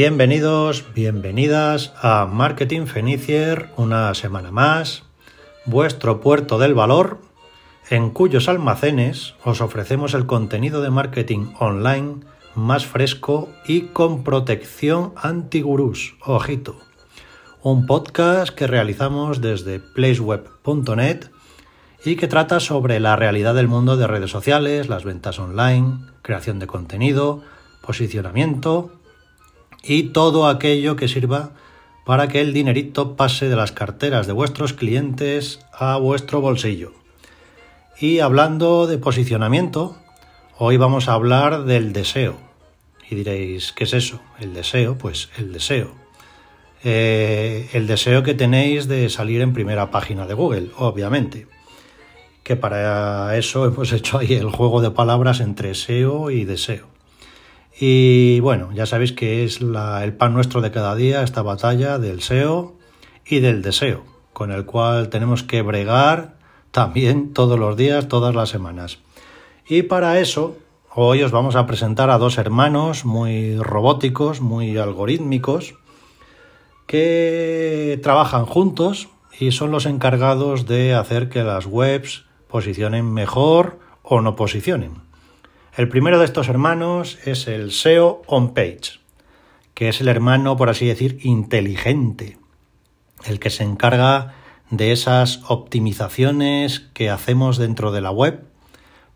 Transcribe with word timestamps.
Bienvenidos, 0.00 0.84
bienvenidas 0.94 1.92
a 2.00 2.24
Marketing 2.24 2.86
Fenicier, 2.86 3.68
una 3.76 4.14
semana 4.14 4.52
más, 4.52 5.02
vuestro 5.66 6.20
puerto 6.20 6.60
del 6.60 6.72
valor, 6.72 7.18
en 7.90 8.10
cuyos 8.10 8.48
almacenes 8.48 9.34
os 9.42 9.60
ofrecemos 9.60 10.14
el 10.14 10.26
contenido 10.26 10.82
de 10.82 10.90
marketing 10.90 11.52
online 11.58 12.20
más 12.54 12.86
fresco 12.86 13.48
y 13.66 13.86
con 13.88 14.22
protección 14.22 15.14
anti-gurús. 15.16 16.14
Ojito. 16.24 16.76
Un 17.64 17.86
podcast 17.86 18.54
que 18.54 18.68
realizamos 18.68 19.40
desde 19.40 19.80
placeweb.net 19.80 21.24
y 22.04 22.14
que 22.14 22.28
trata 22.28 22.60
sobre 22.60 23.00
la 23.00 23.16
realidad 23.16 23.56
del 23.56 23.66
mundo 23.66 23.96
de 23.96 24.06
redes 24.06 24.30
sociales, 24.30 24.88
las 24.88 25.02
ventas 25.02 25.40
online, 25.40 25.98
creación 26.22 26.60
de 26.60 26.68
contenido, 26.68 27.42
posicionamiento 27.82 28.92
y 29.82 30.04
todo 30.04 30.48
aquello 30.48 30.96
que 30.96 31.08
sirva 31.08 31.52
para 32.04 32.28
que 32.28 32.40
el 32.40 32.54
dinerito 32.54 33.16
pase 33.16 33.48
de 33.48 33.56
las 33.56 33.72
carteras 33.72 34.26
de 34.26 34.32
vuestros 34.32 34.72
clientes 34.72 35.60
a 35.72 35.98
vuestro 35.98 36.40
bolsillo. 36.40 36.92
Y 38.00 38.20
hablando 38.20 38.86
de 38.86 38.96
posicionamiento, 38.96 39.96
hoy 40.56 40.76
vamos 40.76 41.08
a 41.08 41.12
hablar 41.12 41.64
del 41.64 41.92
deseo. 41.92 42.38
Y 43.10 43.14
diréis, 43.14 43.72
¿qué 43.72 43.84
es 43.84 43.92
eso? 43.92 44.20
El 44.38 44.54
deseo, 44.54 44.96
pues 44.96 45.28
el 45.36 45.52
deseo. 45.52 45.90
Eh, 46.84 47.68
el 47.72 47.86
deseo 47.86 48.22
que 48.22 48.34
tenéis 48.34 48.86
de 48.88 49.08
salir 49.08 49.40
en 49.40 49.52
primera 49.52 49.90
página 49.90 50.26
de 50.26 50.34
Google, 50.34 50.70
obviamente. 50.78 51.46
Que 52.42 52.56
para 52.56 53.36
eso 53.36 53.66
hemos 53.66 53.92
hecho 53.92 54.18
ahí 54.18 54.34
el 54.34 54.50
juego 54.50 54.80
de 54.80 54.92
palabras 54.92 55.40
entre 55.40 55.74
SEO 55.74 56.30
y 56.30 56.44
deseo. 56.44 56.86
Y 57.80 58.40
bueno, 58.40 58.70
ya 58.72 58.86
sabéis 58.86 59.12
que 59.12 59.44
es 59.44 59.60
el 59.60 60.12
pan 60.14 60.34
nuestro 60.34 60.60
de 60.60 60.72
cada 60.72 60.96
día, 60.96 61.22
esta 61.22 61.42
batalla 61.42 61.98
del 61.98 62.22
SEO 62.22 62.74
y 63.24 63.38
del 63.38 63.62
deseo, 63.62 64.02
con 64.32 64.50
el 64.50 64.64
cual 64.64 65.10
tenemos 65.10 65.44
que 65.44 65.62
bregar 65.62 66.38
también 66.72 67.32
todos 67.32 67.56
los 67.56 67.76
días, 67.76 68.08
todas 68.08 68.34
las 68.34 68.48
semanas. 68.48 68.98
Y 69.68 69.82
para 69.82 70.18
eso, 70.18 70.56
hoy 70.92 71.22
os 71.22 71.30
vamos 71.30 71.54
a 71.54 71.66
presentar 71.66 72.10
a 72.10 72.18
dos 72.18 72.38
hermanos 72.38 73.04
muy 73.04 73.56
robóticos, 73.58 74.40
muy 74.40 74.76
algorítmicos, 74.76 75.74
que 76.88 78.00
trabajan 78.02 78.44
juntos 78.44 79.08
y 79.38 79.52
son 79.52 79.70
los 79.70 79.86
encargados 79.86 80.66
de 80.66 80.94
hacer 80.94 81.28
que 81.28 81.44
las 81.44 81.66
webs 81.66 82.24
posicionen 82.48 83.12
mejor 83.12 83.78
o 84.02 84.20
no 84.20 84.34
posicionen. 84.34 85.07
El 85.78 85.88
primero 85.88 86.18
de 86.18 86.24
estos 86.24 86.48
hermanos 86.48 87.20
es 87.24 87.46
el 87.46 87.70
SEO 87.70 88.22
on 88.26 88.52
page, 88.52 88.98
que 89.74 89.88
es 89.88 90.00
el 90.00 90.08
hermano, 90.08 90.56
por 90.56 90.70
así 90.70 90.86
decir, 90.86 91.20
inteligente, 91.22 92.36
el 93.24 93.38
que 93.38 93.48
se 93.48 93.62
encarga 93.62 94.34
de 94.70 94.90
esas 94.90 95.40
optimizaciones 95.46 96.80
que 96.94 97.10
hacemos 97.10 97.58
dentro 97.58 97.92
de 97.92 98.00
la 98.00 98.10
web 98.10 98.42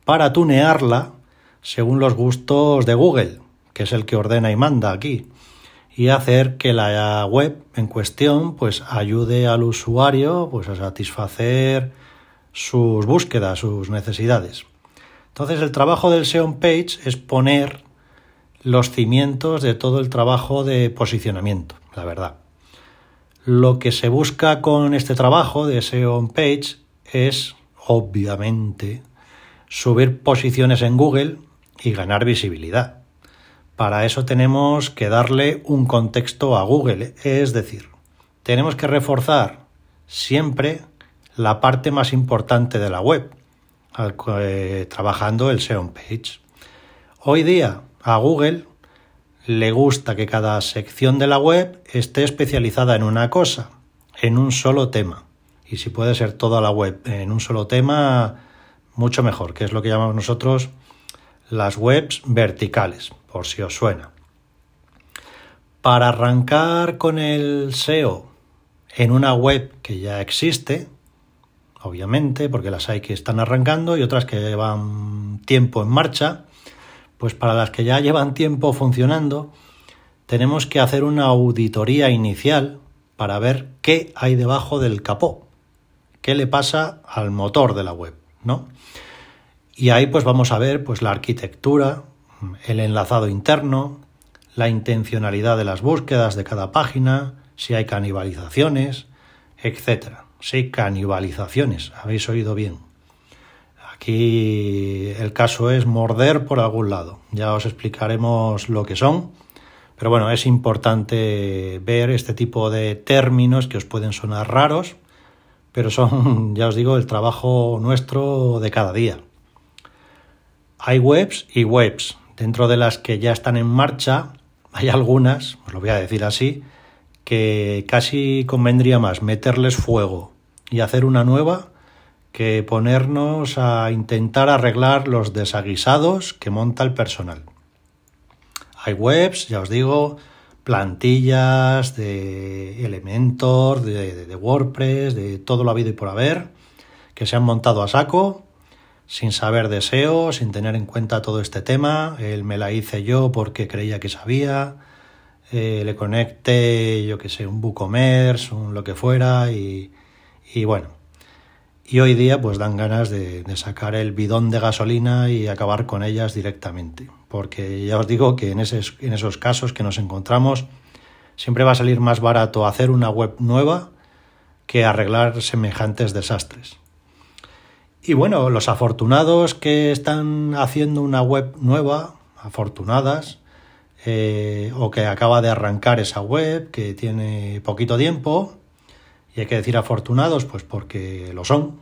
para 0.04 0.32
tunearla 0.32 1.14
según 1.62 1.98
los 1.98 2.14
gustos 2.14 2.86
de 2.86 2.94
Google, 2.94 3.40
que 3.72 3.82
es 3.82 3.92
el 3.92 4.06
que 4.06 4.14
ordena 4.14 4.52
y 4.52 4.54
manda 4.54 4.92
aquí, 4.92 5.26
y 5.96 6.10
hacer 6.10 6.58
que 6.58 6.72
la 6.72 7.26
web 7.26 7.58
en 7.74 7.88
cuestión 7.88 8.54
pues 8.54 8.84
ayude 8.88 9.48
al 9.48 9.64
usuario 9.64 10.48
pues 10.48 10.68
a 10.68 10.76
satisfacer 10.76 11.90
sus 12.52 13.04
búsquedas, 13.04 13.58
sus 13.58 13.90
necesidades. 13.90 14.64
Entonces 15.32 15.62
el 15.62 15.72
trabajo 15.72 16.10
del 16.10 16.26
SEO 16.26 16.60
page 16.60 16.98
es 17.06 17.16
poner 17.16 17.84
los 18.62 18.90
cimientos 18.90 19.62
de 19.62 19.72
todo 19.72 19.98
el 19.98 20.10
trabajo 20.10 20.62
de 20.62 20.90
posicionamiento, 20.90 21.74
la 21.96 22.04
verdad. 22.04 22.34
Lo 23.46 23.78
que 23.78 23.92
se 23.92 24.10
busca 24.10 24.60
con 24.60 24.92
este 24.92 25.14
trabajo 25.14 25.66
de 25.66 25.80
SEO 25.80 26.28
page 26.28 26.76
es, 27.10 27.56
obviamente, 27.86 29.02
subir 29.68 30.22
posiciones 30.22 30.82
en 30.82 30.98
Google 30.98 31.38
y 31.82 31.92
ganar 31.92 32.26
visibilidad. 32.26 32.98
Para 33.74 34.04
eso 34.04 34.26
tenemos 34.26 34.90
que 34.90 35.08
darle 35.08 35.62
un 35.64 35.86
contexto 35.86 36.58
a 36.58 36.62
Google, 36.62 37.14
es 37.24 37.54
decir, 37.54 37.88
tenemos 38.42 38.76
que 38.76 38.86
reforzar 38.86 39.60
siempre 40.06 40.82
la 41.36 41.62
parte 41.62 41.90
más 41.90 42.12
importante 42.12 42.78
de 42.78 42.90
la 42.90 43.00
web, 43.00 43.34
eh, 43.98 44.86
trabajando 44.88 45.50
el 45.50 45.60
SEO 45.60 45.92
page. 45.92 46.40
Hoy 47.20 47.42
día 47.42 47.82
a 48.02 48.16
Google 48.16 48.64
le 49.46 49.70
gusta 49.72 50.16
que 50.16 50.26
cada 50.26 50.60
sección 50.60 51.18
de 51.18 51.26
la 51.26 51.38
web 51.38 51.82
esté 51.92 52.24
especializada 52.24 52.96
en 52.96 53.02
una 53.02 53.28
cosa, 53.28 53.70
en 54.20 54.38
un 54.38 54.52
solo 54.52 54.88
tema. 54.88 55.24
Y 55.66 55.78
si 55.78 55.90
puede 55.90 56.14
ser 56.14 56.32
toda 56.32 56.60
la 56.60 56.70
web 56.70 57.00
en 57.04 57.32
un 57.32 57.40
solo 57.40 57.66
tema, 57.66 58.40
mucho 58.94 59.22
mejor, 59.22 59.52
que 59.52 59.64
es 59.64 59.72
lo 59.72 59.82
que 59.82 59.88
llamamos 59.88 60.14
nosotros 60.14 60.70
las 61.50 61.76
webs 61.76 62.22
verticales, 62.24 63.10
por 63.30 63.46
si 63.46 63.60
os 63.62 63.74
suena. 63.74 64.10
Para 65.82 66.08
arrancar 66.08 66.96
con 66.96 67.18
el 67.18 67.74
SEO 67.74 68.26
en 68.96 69.10
una 69.10 69.34
web 69.34 69.72
que 69.82 69.98
ya 69.98 70.20
existe, 70.20 70.88
obviamente, 71.82 72.48
porque 72.48 72.70
las 72.70 72.88
hay 72.88 73.00
que 73.00 73.12
están 73.12 73.40
arrancando 73.40 73.96
y 73.96 74.02
otras 74.02 74.24
que 74.24 74.40
llevan 74.40 75.40
tiempo 75.44 75.82
en 75.82 75.88
marcha, 75.88 76.44
pues 77.18 77.34
para 77.34 77.54
las 77.54 77.70
que 77.70 77.84
ya 77.84 78.00
llevan 78.00 78.34
tiempo 78.34 78.72
funcionando, 78.72 79.52
tenemos 80.26 80.66
que 80.66 80.80
hacer 80.80 81.04
una 81.04 81.24
auditoría 81.24 82.10
inicial 82.10 82.78
para 83.16 83.38
ver 83.38 83.68
qué 83.82 84.12
hay 84.16 84.34
debajo 84.34 84.78
del 84.78 85.02
capó, 85.02 85.46
qué 86.20 86.34
le 86.34 86.46
pasa 86.46 87.00
al 87.06 87.30
motor 87.30 87.74
de 87.74 87.84
la 87.84 87.92
web, 87.92 88.14
¿no? 88.42 88.68
Y 89.74 89.90
ahí 89.90 90.06
pues 90.06 90.24
vamos 90.24 90.52
a 90.52 90.58
ver 90.58 90.84
pues 90.84 91.02
la 91.02 91.10
arquitectura, 91.10 92.04
el 92.66 92.80
enlazado 92.80 93.28
interno, 93.28 94.00
la 94.54 94.68
intencionalidad 94.68 95.56
de 95.56 95.64
las 95.64 95.82
búsquedas 95.82 96.36
de 96.36 96.44
cada 96.44 96.72
página, 96.72 97.34
si 97.56 97.74
hay 97.74 97.84
canibalizaciones, 97.84 99.06
etcétera. 99.62 100.21
Sí, 100.42 100.72
canibalizaciones, 100.72 101.92
habéis 102.02 102.28
oído 102.28 102.56
bien. 102.56 102.78
Aquí 103.94 105.12
el 105.16 105.32
caso 105.32 105.70
es 105.70 105.86
morder 105.86 106.46
por 106.46 106.58
algún 106.58 106.90
lado. 106.90 107.20
Ya 107.30 107.54
os 107.54 107.64
explicaremos 107.64 108.68
lo 108.68 108.84
que 108.84 108.96
son. 108.96 109.30
Pero 109.96 110.10
bueno, 110.10 110.32
es 110.32 110.44
importante 110.44 111.80
ver 111.84 112.10
este 112.10 112.34
tipo 112.34 112.70
de 112.70 112.96
términos 112.96 113.68
que 113.68 113.76
os 113.76 113.84
pueden 113.84 114.12
sonar 114.12 114.50
raros, 114.50 114.96
pero 115.70 115.90
son, 115.90 116.56
ya 116.56 116.66
os 116.66 116.74
digo, 116.74 116.96
el 116.96 117.06
trabajo 117.06 117.78
nuestro 117.80 118.58
de 118.58 118.72
cada 118.72 118.92
día. 118.92 119.20
Hay 120.80 120.98
webs 120.98 121.46
y 121.54 121.62
webs. 121.62 122.18
Dentro 122.36 122.66
de 122.66 122.78
las 122.78 122.98
que 122.98 123.20
ya 123.20 123.30
están 123.30 123.56
en 123.56 123.68
marcha, 123.68 124.32
hay 124.72 124.88
algunas, 124.88 125.58
os 125.68 125.72
lo 125.72 125.78
voy 125.78 125.90
a 125.90 126.00
decir 126.00 126.24
así, 126.24 126.64
que 127.32 127.86
casi 127.88 128.44
convendría 128.46 128.98
más 128.98 129.22
meterles 129.22 129.74
fuego 129.74 130.32
y 130.68 130.80
hacer 130.80 131.06
una 131.06 131.24
nueva 131.24 131.68
que 132.30 132.62
ponernos 132.62 133.56
a 133.56 133.90
intentar 133.90 134.50
arreglar 134.50 135.08
los 135.08 135.32
desaguisados 135.32 136.34
que 136.34 136.50
monta 136.50 136.84
el 136.84 136.92
personal. 136.92 137.44
Hay 138.84 138.92
webs, 138.92 139.48
ya 139.48 139.60
os 139.60 139.70
digo, 139.70 140.18
plantillas 140.62 141.96
de 141.96 142.84
Elementor, 142.84 143.80
de, 143.80 144.26
de, 144.26 144.36
WordPress, 144.36 145.14
de 145.14 145.38
todo 145.38 145.64
lo 145.64 145.70
habido 145.70 145.88
y 145.88 145.94
por 145.94 146.10
haber, 146.10 146.48
que 147.14 147.24
se 147.24 147.34
han 147.34 147.44
montado 147.44 147.82
a 147.82 147.88
saco, 147.88 148.42
sin 149.06 149.32
saber 149.32 149.70
deseo, 149.70 150.32
sin 150.32 150.52
tener 150.52 150.74
en 150.74 150.84
cuenta 150.84 151.22
todo 151.22 151.40
este 151.40 151.62
tema. 151.62 152.14
Él 152.20 152.44
me 152.44 152.58
la 152.58 152.72
hice 152.72 153.04
yo 153.04 153.32
porque 153.32 153.68
creía 153.68 154.00
que 154.00 154.10
sabía. 154.10 154.76
Eh, 155.52 155.82
le 155.84 155.94
conecté, 155.94 157.04
yo 157.06 157.18
que 157.18 157.28
sé, 157.28 157.46
un 157.46 157.62
WooCommerce, 157.62 158.54
un 158.54 158.72
lo 158.72 158.82
que 158.84 158.94
fuera, 158.94 159.52
y, 159.52 159.92
y 160.54 160.64
bueno, 160.64 160.88
y 161.84 162.00
hoy 162.00 162.14
día 162.14 162.40
pues 162.40 162.56
dan 162.56 162.78
ganas 162.78 163.10
de, 163.10 163.44
sacar 163.56 163.94
el 163.94 164.12
bidón 164.12 164.48
de 164.48 164.60
gasolina 164.60 165.28
y 165.28 165.48
acabar 165.48 165.84
con 165.84 166.02
ellas 166.02 166.32
directamente. 166.32 167.10
Porque 167.28 167.84
ya 167.84 167.98
os 167.98 168.06
digo 168.06 168.34
que 168.34 168.50
en, 168.50 168.60
en 168.60 169.12
esos 169.12 169.36
casos 169.36 169.74
que 169.74 169.82
nos 169.82 169.98
encontramos 169.98 170.64
siempre 171.36 171.64
va 171.64 171.72
a 171.72 171.74
salir 171.74 172.00
más 172.00 172.20
barato 172.20 172.66
hacer 172.66 172.90
una 172.90 173.10
web 173.10 173.34
nueva 173.38 173.90
que 174.66 174.86
arreglar 174.86 175.42
semejantes 175.42 176.14
desastres. 176.14 176.78
Y 178.02 178.14
bueno, 178.14 178.48
los 178.48 178.70
afortunados 178.70 179.54
que 179.54 179.92
están 179.92 180.54
haciendo 180.54 181.02
una 181.02 181.20
web 181.20 181.54
nueva, 181.60 182.14
afortunadas, 182.38 183.38
eh, 184.04 184.72
o 184.76 184.90
que 184.90 185.06
acaba 185.06 185.40
de 185.42 185.48
arrancar 185.48 186.00
esa 186.00 186.20
web, 186.20 186.70
que 186.70 186.94
tiene 186.94 187.60
poquito 187.64 187.96
tiempo, 187.96 188.54
y 189.34 189.40
hay 189.40 189.46
que 189.46 189.56
decir 189.56 189.76
afortunados, 189.76 190.44
pues 190.44 190.62
porque 190.62 191.30
lo 191.32 191.44
son, 191.44 191.80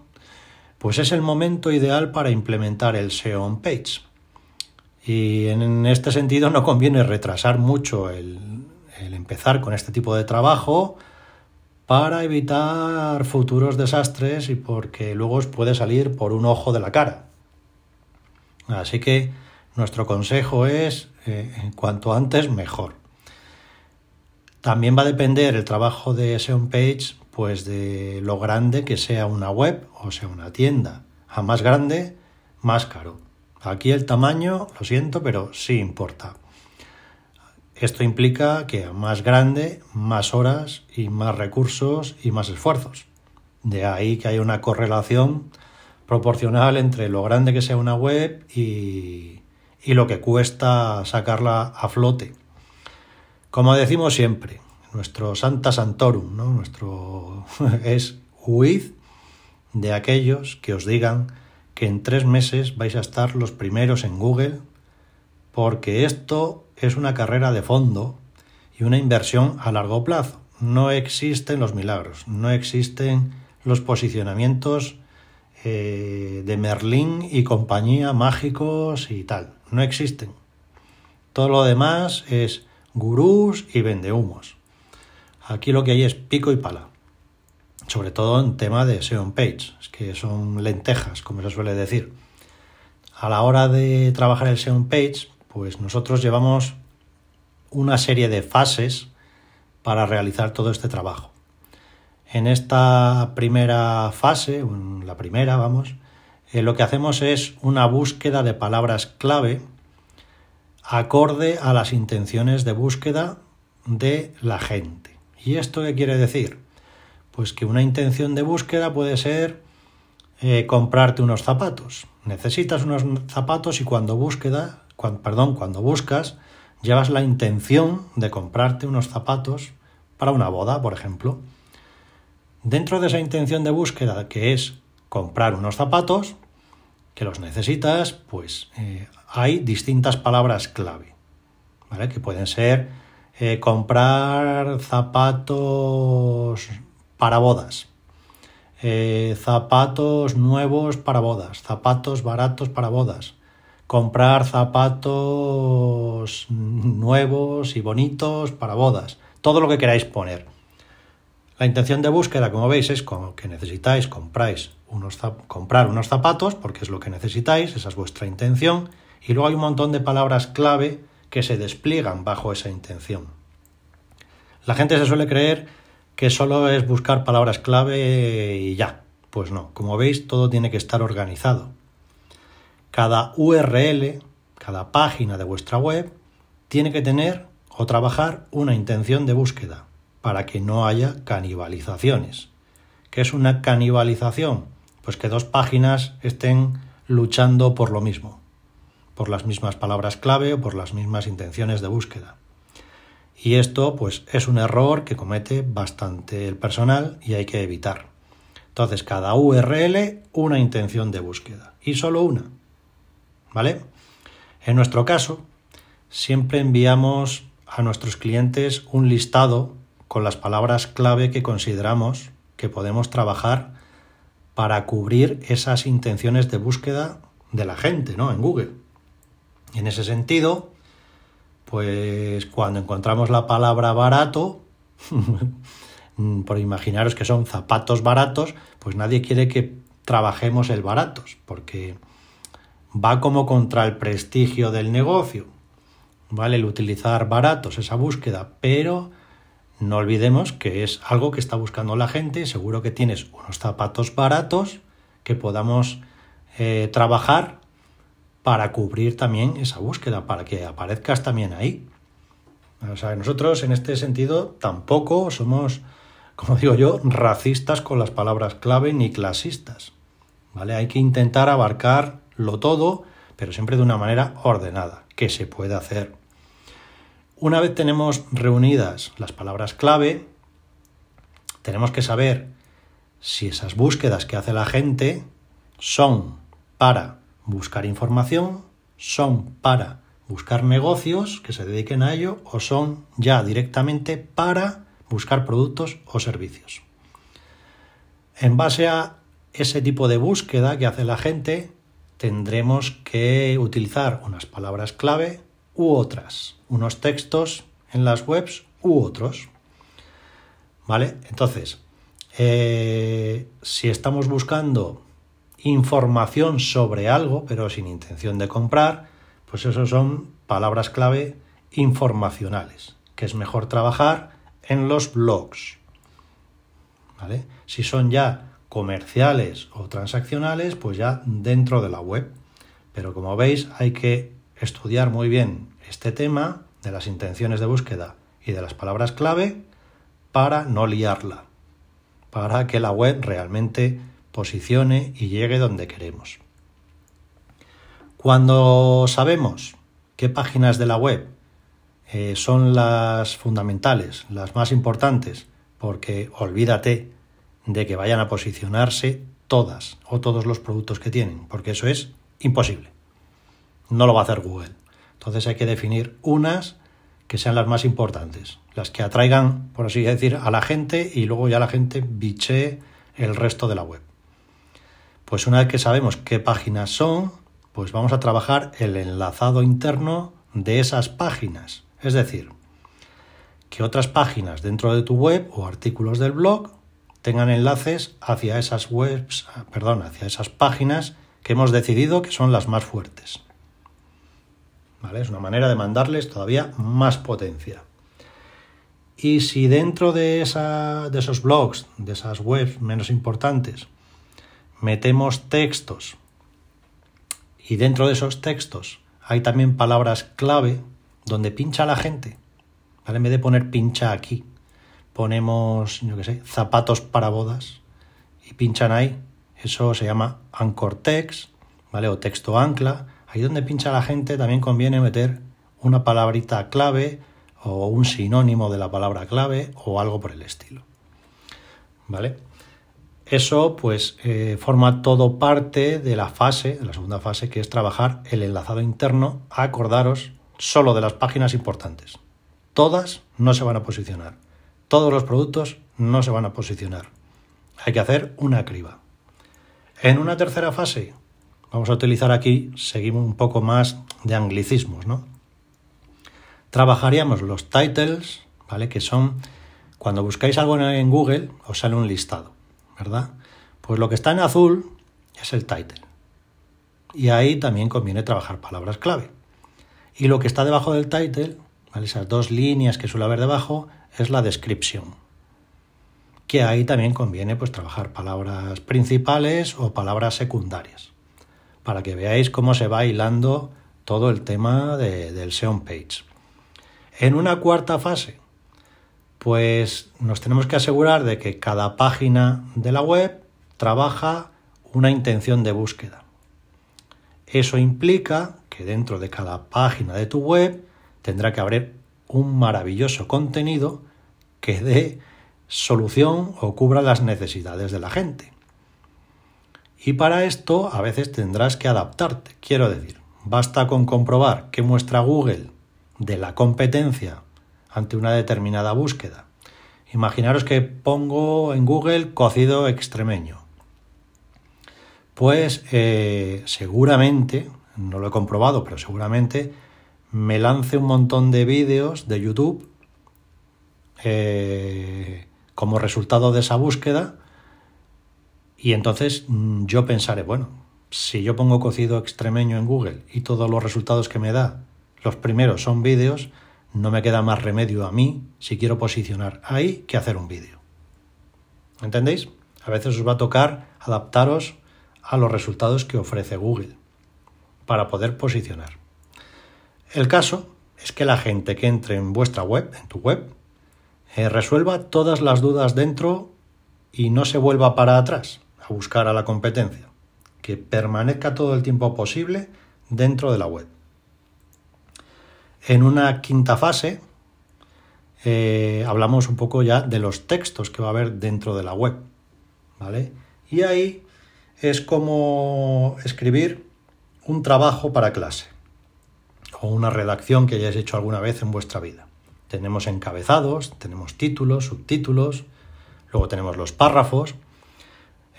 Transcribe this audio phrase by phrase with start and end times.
[0.79, 4.03] pues es el momento ideal para implementar el SEO on page.
[5.05, 8.39] Y en este sentido no conviene retrasar mucho el,
[9.01, 10.97] el empezar con este tipo de trabajo
[11.87, 16.93] para evitar futuros desastres y porque luego os puede salir por un ojo de la
[16.93, 17.25] cara.
[18.69, 19.33] Así que
[19.77, 22.95] nuestro consejo es eh, cuanto antes mejor.
[24.61, 29.27] También va a depender el trabajo de SEO Page pues de lo grande que sea
[29.27, 31.05] una web o sea una tienda.
[31.29, 32.17] A más grande,
[32.61, 33.19] más caro.
[33.63, 36.35] Aquí el tamaño, lo siento, pero sí importa.
[37.75, 43.07] Esto implica que a más grande, más horas y más recursos y más esfuerzos.
[43.63, 45.51] De ahí que hay una correlación
[46.07, 49.40] proporcional entre lo grande que sea una web y,
[49.83, 52.35] y lo que cuesta sacarla a flote.
[53.51, 54.61] Como decimos siempre,
[54.93, 56.53] nuestro Santa Santorum, ¿no?
[56.53, 57.47] nuestro
[57.85, 58.93] es huid
[59.73, 61.33] de aquellos que os digan
[61.75, 64.61] que en tres meses vais a estar los primeros en Google,
[65.53, 68.19] porque esto es una carrera de fondo
[68.79, 70.41] y una inversión a largo plazo.
[70.61, 73.33] No existen los milagros, no existen
[73.65, 75.00] los posicionamientos
[75.65, 79.55] eh, de Merlín y compañía mágicos y tal.
[79.71, 80.31] No existen.
[81.33, 82.65] Todo lo demás es
[82.95, 84.57] gurús y vendehumos.
[85.47, 86.89] Aquí lo que hay es pico y pala.
[87.87, 92.13] Sobre todo en tema de SEO page, que son lentejas, como se suele decir.
[93.15, 96.75] A la hora de trabajar el SEO page, pues nosotros llevamos
[97.71, 99.09] una serie de fases
[99.83, 101.30] para realizar todo este trabajo.
[102.33, 105.97] En esta primera fase, en la primera, vamos,
[106.53, 109.61] eh, lo que hacemos es una búsqueda de palabras clave
[110.85, 113.39] acorde a las intenciones de búsqueda
[113.85, 115.17] de la gente.
[115.45, 116.59] ¿Y esto qué quiere decir?
[117.33, 119.63] Pues que una intención de búsqueda puede ser
[120.41, 122.07] eh, comprarte unos zapatos.
[122.25, 124.85] Necesitas unos zapatos y cuando búsqueda,
[125.25, 126.37] perdón, cuando buscas,
[126.83, 129.73] llevas la intención de comprarte unos zapatos
[130.17, 131.41] para una boda, por ejemplo.
[132.63, 134.75] Dentro de esa intención de búsqueda, que es
[135.09, 136.35] comprar unos zapatos,
[137.15, 141.15] que los necesitas, pues eh, hay distintas palabras clave.
[142.13, 142.91] Que pueden ser
[143.39, 146.69] eh, comprar zapatos
[147.17, 147.89] para bodas,
[148.83, 153.35] eh, zapatos nuevos para bodas, zapatos baratos para bodas,
[153.87, 160.60] comprar zapatos nuevos y bonitos para bodas, todo lo que queráis poner.
[161.61, 166.55] La intención de búsqueda, como veis, es como que necesitáis, compráis unos, comprar unos zapatos,
[166.55, 168.89] porque es lo que necesitáis, esa es vuestra intención,
[169.21, 173.27] y luego hay un montón de palabras clave que se despliegan bajo esa intención.
[174.65, 175.67] La gente se suele creer
[176.17, 179.03] que solo es buscar palabras clave y ya.
[179.29, 181.69] Pues no, como veis, todo tiene que estar organizado.
[182.91, 184.23] Cada URL,
[184.55, 186.11] cada página de vuestra web,
[186.69, 189.90] tiene que tener o trabajar una intención de búsqueda
[190.21, 192.49] para que no haya canibalizaciones.
[193.11, 194.67] ¿Qué es una canibalización?
[195.03, 196.79] Pues que dos páginas estén
[197.09, 198.41] luchando por lo mismo,
[199.15, 202.37] por las mismas palabras clave o por las mismas intenciones de búsqueda.
[203.43, 208.07] Y esto pues es un error que comete bastante el personal y hay que evitar.
[208.69, 212.45] Entonces, cada URL una intención de búsqueda y solo una.
[213.53, 213.81] ¿Vale?
[214.65, 215.41] En nuestro caso,
[216.09, 219.75] siempre enviamos a nuestros clientes un listado
[220.11, 223.75] con las palabras clave que consideramos que podemos trabajar
[224.57, 227.21] para cubrir esas intenciones de búsqueda
[227.53, 228.33] de la gente, ¿no?
[228.33, 228.71] En Google.
[229.73, 230.71] En ese sentido,
[231.65, 234.63] pues cuando encontramos la palabra barato,
[236.45, 241.95] por imaginaros que son zapatos baratos, pues nadie quiere que trabajemos el baratos, porque
[242.93, 245.47] va como contra el prestigio del negocio,
[246.31, 246.57] ¿vale?
[246.57, 249.13] El utilizar baratos, esa búsqueda, pero
[249.81, 252.47] no olvidemos que es algo que está buscando la gente.
[252.47, 254.81] Seguro que tienes unos zapatos baratos
[255.25, 256.01] que podamos
[256.59, 257.61] eh, trabajar
[258.43, 261.87] para cubrir también esa búsqueda, para que aparezcas también ahí.
[262.93, 265.81] O sea, nosotros en este sentido tampoco somos,
[266.37, 269.93] como digo yo, racistas con las palabras clave ni clasistas.
[270.53, 270.75] ¿Vale?
[270.75, 273.05] Hay que intentar abarcarlo todo,
[273.37, 276.20] pero siempre de una manera ordenada, que se puede hacer.
[277.43, 280.27] Una vez tenemos reunidas las palabras clave,
[281.63, 282.49] tenemos que saber
[283.19, 285.25] si esas búsquedas que hace la gente
[285.79, 286.37] son
[286.77, 288.61] para buscar información,
[288.99, 295.47] son para buscar negocios que se dediquen a ello o son ya directamente para buscar
[295.47, 296.83] productos o servicios.
[298.39, 299.17] En base a
[299.55, 301.73] ese tipo de búsqueda que hace la gente,
[302.19, 305.41] tendremos que utilizar unas palabras clave
[305.81, 309.49] u otras, unos textos en las webs u otros.
[310.87, 311.17] ¿Vale?
[311.31, 311.81] Entonces,
[312.37, 315.01] eh, si estamos buscando
[315.57, 319.09] información sobre algo, pero sin intención de comprar,
[319.51, 321.39] pues eso son palabras clave
[321.73, 324.33] informacionales, que es mejor trabajar
[324.63, 325.79] en los blogs.
[327.19, 327.45] ¿Vale?
[327.65, 332.31] Si son ya comerciales o transaccionales, pues ya dentro de la web.
[332.93, 338.15] Pero como veis, hay que estudiar muy bien este tema de las intenciones de búsqueda
[338.47, 339.61] y de las palabras clave
[340.31, 341.43] para no liarla,
[342.31, 346.39] para que la web realmente posicione y llegue donde queremos.
[348.17, 349.75] Cuando sabemos
[350.15, 351.27] qué páginas de la web
[352.13, 357.11] eh, son las fundamentales, las más importantes, porque olvídate
[357.67, 362.11] de que vayan a posicionarse todas o todos los productos que tienen, porque eso es
[362.39, 362.91] imposible.
[363.89, 364.80] No lo va a hacer Google.
[365.21, 366.77] Entonces hay que definir unas
[367.27, 371.27] que sean las más importantes, las que atraigan, por así decir, a la gente y
[371.27, 372.79] luego ya la gente biche
[373.17, 374.01] el resto de la web.
[375.27, 377.33] Pues una vez que sabemos qué páginas son,
[377.73, 381.85] pues vamos a trabajar el enlazado interno de esas páginas.
[382.01, 382.49] Es decir,
[383.69, 386.71] que otras páginas dentro de tu web o artículos del blog
[387.21, 392.69] tengan enlaces hacia esas webs, perdón, hacia esas páginas que hemos decidido que son las
[392.69, 393.43] más fuertes.
[395.15, 397.83] Es una manera de mandarles todavía más potencia.
[399.17, 403.87] Y si dentro de, esa, de esos blogs, de esas webs menos importantes,
[404.81, 406.17] metemos textos
[407.69, 410.81] y dentro de esos textos hay también palabras clave
[411.25, 412.37] donde pincha la gente.
[413.07, 414.45] En vez de poner pincha aquí,
[415.13, 416.01] ponemos,
[416.45, 417.81] zapatos para bodas
[418.49, 419.19] y pinchan ahí.
[419.63, 421.51] Eso se llama anchor text,
[421.93, 422.09] ¿vale?
[422.09, 423.07] O texto ancla.
[423.33, 425.41] Ahí donde pincha la gente también conviene meter
[425.81, 427.21] una palabrita clave
[427.63, 430.83] o un sinónimo de la palabra clave o algo por el estilo.
[432.09, 432.37] ¿Vale?
[433.27, 437.71] Eso pues eh, forma todo parte de la fase, de la segunda fase, que es
[437.71, 439.43] trabajar el enlazado interno.
[439.51, 442.19] Acordaros solo de las páginas importantes.
[442.75, 444.35] Todas no se van a posicionar.
[444.89, 447.11] Todos los productos no se van a posicionar.
[447.85, 448.99] Hay que hacer una criba.
[450.03, 451.15] En una tercera fase,
[451.73, 455.25] vamos a utilizar aquí, seguimos un poco más de anglicismos, ¿no?
[456.71, 458.89] Trabajaríamos los titles, ¿vale?
[458.89, 459.43] Que son,
[459.99, 462.61] cuando buscáis algo en Google, os sale un listado.
[463.01, 463.31] ¿verdad?
[463.81, 464.93] Pues lo que está en azul
[465.41, 466.03] es el title.
[467.15, 469.31] Y ahí también conviene trabajar palabras clave.
[470.15, 471.57] Y lo que está debajo del title,
[472.01, 475.15] esas dos líneas que suele haber debajo, es la descripción.
[476.47, 481.11] Que ahí también conviene pues, trabajar palabras principales o palabras secundarias.
[481.91, 483.73] Para que veáis cómo se va hilando
[484.05, 486.23] todo el tema del SEO page.
[487.19, 488.39] En una cuarta fase,
[489.41, 493.43] pues nos tenemos que asegurar de que cada página de la web
[493.77, 494.53] trabaja
[494.93, 496.23] una intención de búsqueda.
[497.49, 500.85] Eso implica que dentro de cada página de tu web
[501.23, 501.95] tendrá que haber
[502.29, 504.03] un maravilloso contenido
[504.61, 505.19] que dé
[505.67, 508.53] solución o cubra las necesidades de la gente.
[510.03, 512.57] Y para esto a veces tendrás que adaptarte.
[512.61, 515.67] Quiero decir, basta con comprobar qué muestra Google
[516.19, 517.43] de la competencia
[517.91, 519.45] ante una determinada búsqueda.
[520.13, 523.59] Imaginaros que pongo en Google cocido extremeño.
[525.35, 529.73] Pues eh, seguramente, no lo he comprobado, pero seguramente
[530.33, 532.89] me lance un montón de vídeos de YouTube
[534.25, 537.40] eh, como resultado de esa búsqueda
[538.83, 540.69] y entonces mm, yo pensaré, bueno,
[541.11, 544.85] si yo pongo cocido extremeño en Google y todos los resultados que me da,
[545.23, 546.49] los primeros son vídeos,
[546.95, 550.81] no me queda más remedio a mí, si quiero posicionar ahí, que hacer un vídeo.
[552.01, 552.49] ¿Entendéis?
[552.83, 554.77] A veces os va a tocar adaptaros
[555.23, 556.97] a los resultados que ofrece Google
[557.85, 558.99] para poder posicionar.
[560.13, 563.53] El caso es que la gente que entre en vuestra web, en tu web,
[564.37, 566.53] eh, resuelva todas las dudas dentro
[567.13, 568.61] y no se vuelva para atrás
[568.95, 570.09] buscar a la competencia,
[570.63, 572.69] que permanezca todo el tiempo posible
[573.09, 573.87] dentro de la web.
[575.87, 577.21] En una quinta fase
[578.45, 581.93] eh, hablamos un poco ya de los textos que va a haber dentro de la
[581.93, 582.17] web.
[582.99, 583.33] ¿Vale?
[583.71, 584.23] Y ahí
[584.81, 586.87] es como escribir
[587.47, 588.67] un trabajo para clase
[589.81, 592.27] o una redacción que hayáis hecho alguna vez en vuestra vida.
[592.69, 595.65] Tenemos encabezados, tenemos títulos, subtítulos,
[596.33, 597.55] luego tenemos los párrafos.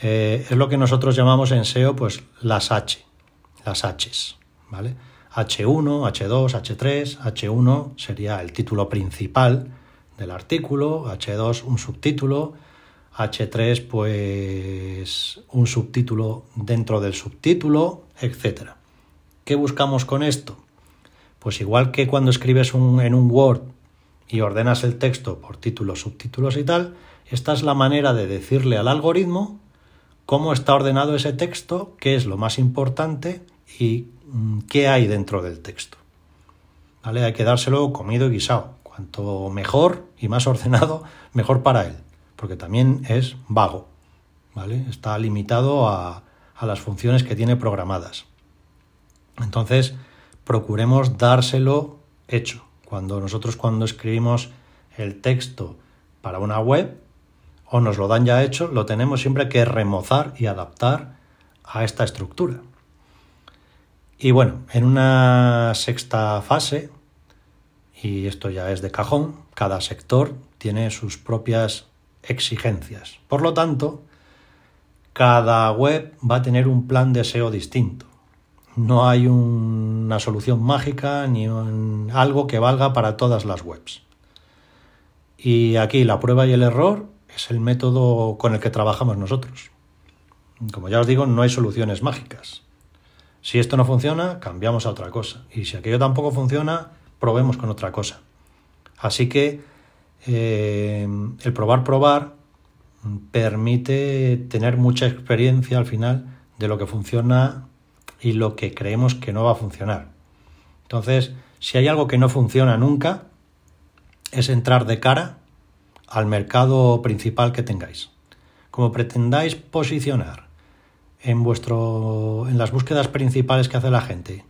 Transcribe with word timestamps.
Eh, 0.02 0.48
es 0.50 0.58
lo 0.58 0.68
que 0.68 0.78
nosotros 0.78 1.16
llamamos 1.16 1.52
en 1.52 1.64
SEO 1.64 1.96
pues 1.96 2.24
las 2.42 2.72
H, 2.72 3.06
las 3.66 3.84
Hs, 3.84 4.38
¿vale? 4.70 4.96
H1, 5.34 6.12
H2, 6.12 6.60
H3. 6.60 7.20
H1 7.20 8.00
sería 8.00 8.42
el 8.42 8.52
título 8.52 8.90
principal 8.90 9.72
del 10.18 10.32
artículo, 10.32 11.06
H2 11.06 11.64
un 11.64 11.78
subtítulo, 11.78 12.54
H3 13.16 13.88
pues 13.88 15.42
un 15.50 15.68
subtítulo 15.68 16.46
dentro 16.56 17.00
del 17.00 17.14
subtítulo, 17.14 18.04
etc. 18.20 18.72
¿Qué 19.46 19.56
buscamos 19.56 20.06
con 20.06 20.24
esto? 20.24 20.58
Pues 21.40 21.62
igual 21.62 21.92
que 21.92 22.08
cuando 22.08 22.32
escribes 22.32 22.74
en 22.74 23.14
un 23.14 23.32
Word 23.32 23.62
y 24.28 24.42
ordenas 24.42 24.84
el 24.84 24.98
texto 24.98 25.40
por 25.40 25.58
títulos, 25.58 26.02
subtítulos 26.02 26.58
y 26.58 26.64
tal, 26.64 26.96
esta 27.30 27.54
es 27.54 27.64
la 27.64 27.74
manera 27.74 28.14
de 28.14 28.28
decirle 28.28 28.78
al 28.78 28.88
algoritmo 28.88 29.60
cómo 30.32 30.54
está 30.54 30.74
ordenado 30.74 31.14
ese 31.14 31.34
texto, 31.34 31.98
qué 32.00 32.16
es 32.16 32.26
lo 32.26 32.38
más 32.38 32.58
importante 32.58 33.46
y 33.78 34.08
mm, 34.28 34.60
qué 34.60 34.88
hay 34.88 35.06
dentro 35.06 35.42
del 35.42 35.60
texto. 35.60 35.98
¿Vale? 37.04 37.26
Hay 37.26 37.34
que 37.34 37.44
dárselo 37.44 37.92
comido 37.92 38.28
y 38.28 38.32
guisado. 38.32 38.76
Cuanto 38.82 39.50
mejor 39.50 40.06
y 40.18 40.30
más 40.30 40.48
ordenado, 40.48 41.04
mejor 41.34 41.64
para 41.64 41.86
él, 41.86 41.98
porque 42.38 42.56
también 42.56 43.04
es 43.10 43.36
vago. 43.50 43.90
¿Vale? 44.56 44.86
Está 44.90 45.20
limitado 45.20 45.90
a, 45.90 46.24
a 46.56 46.66
las 46.66 46.80
funciones 46.80 47.26
que 47.26 47.36
tiene 47.36 47.58
programadas. 47.58 48.24
Entonces, 49.38 49.96
procuremos 50.46 51.18
dárselo 51.18 52.00
hecho. 52.30 52.64
Cuando 52.86 53.20
nosotros 53.20 53.58
cuando 53.58 53.84
escribimos 53.84 54.50
el 54.96 55.20
texto 55.20 55.76
para 56.22 56.40
una 56.40 56.62
web 56.62 57.01
o 57.72 57.80
nos 57.80 57.98
lo 57.98 58.10
dan 58.10 58.26
ya 58.26 58.44
hecho, 58.44 58.68
lo 58.68 58.86
tenemos 58.86 59.22
siempre 59.22 59.48
que 59.48 59.64
remozar 59.64 60.34
y 60.38 60.48
adaptar 60.48 61.16
a 61.64 61.86
esta 61.86 62.04
estructura. 62.04 62.58
Y 64.20 64.32
bueno, 64.32 64.60
en 64.74 64.84
una 64.84 65.72
sexta 65.74 66.42
fase, 66.42 66.90
y 68.04 68.28
esto 68.28 68.50
ya 68.50 68.72
es 68.72 68.82
de 68.82 68.92
cajón, 68.92 69.36
cada 69.56 69.80
sector 69.80 70.36
tiene 70.58 70.92
sus 70.92 71.18
propias 71.18 71.88
exigencias. 72.24 73.20
Por 73.30 73.42
lo 73.42 73.54
tanto, 73.54 74.02
cada 75.14 75.72
web 75.72 76.14
va 76.30 76.36
a 76.36 76.42
tener 76.42 76.68
un 76.68 76.88
plan 76.88 77.14
de 77.14 77.24
SEO 77.24 77.52
distinto. 77.52 78.06
No 78.76 79.08
hay 79.08 79.28
una 79.28 80.20
solución 80.20 80.62
mágica 80.62 81.26
ni 81.28 81.48
algo 82.12 82.48
que 82.48 82.60
valga 82.60 82.92
para 82.92 83.16
todas 83.16 83.46
las 83.46 83.64
webs. 83.64 84.02
Y 85.38 85.78
aquí 85.78 86.04
la 86.04 86.20
prueba 86.20 86.46
y 86.46 86.52
el 86.52 86.64
error 86.64 87.06
es 87.36 87.52
el 87.52 87.60
método 87.60 88.38
con 88.38 88.54
el 88.54 88.60
que 88.60 88.70
trabajamos 88.70 89.18
nosotros. 89.18 89.72
Como 90.72 90.90
ya 90.90 91.00
os 91.00 91.08
digo, 91.08 91.26
no 91.26 91.42
hay 91.42 91.50
soluciones 91.50 92.04
mágicas. 92.04 92.64
Si 93.42 93.60
esto 93.60 93.78
no 93.78 93.86
funciona, 93.86 94.40
cambiamos 94.40 94.86
a 94.86 94.92
otra 94.92 95.10
cosa. 95.10 95.46
Y 95.52 95.66
si 95.66 95.78
aquello 95.78 95.98
tampoco 95.98 96.32
funciona, 96.32 96.92
probemos 97.20 97.58
con 97.58 97.70
otra 97.70 97.92
cosa. 97.92 98.22
Así 98.98 99.28
que 99.28 99.62
eh, 100.28 101.08
el 101.44 101.54
probar, 101.54 101.84
probar 101.84 102.36
permite 103.32 104.38
tener 104.50 104.78
mucha 104.78 105.08
experiencia 105.08 105.80
al 105.80 105.88
final 105.88 106.38
de 106.60 106.68
lo 106.68 106.78
que 106.78 106.86
funciona 106.86 107.68
y 108.22 108.34
lo 108.34 108.56
que 108.56 108.76
creemos 108.76 109.16
que 109.16 109.34
no 109.34 109.44
va 109.44 109.54
a 109.54 109.56
funcionar. 109.56 110.10
Entonces, 110.84 111.34
si 111.60 111.80
hay 111.80 111.88
algo 111.88 112.08
que 112.08 112.20
no 112.20 112.30
funciona 112.30 112.78
nunca, 112.78 113.24
es 114.32 114.50
entrar 114.50 114.86
de 114.86 115.00
cara 115.00 115.41
al 116.12 116.26
mercado 116.26 117.02
principal 117.02 117.54
que 117.54 117.64
tengáis. 117.64 118.10
Como 118.70 118.92
pretendáis 118.92 119.56
posicionar 119.56 120.48
en 121.22 121.44
vuestro 121.44 122.48
en 122.50 122.58
las 122.58 122.72
búsquedas 122.72 123.08
principales 123.08 123.70
que 123.70 123.78
hace 123.78 123.90
la 123.90 124.02
gente, 124.02 124.46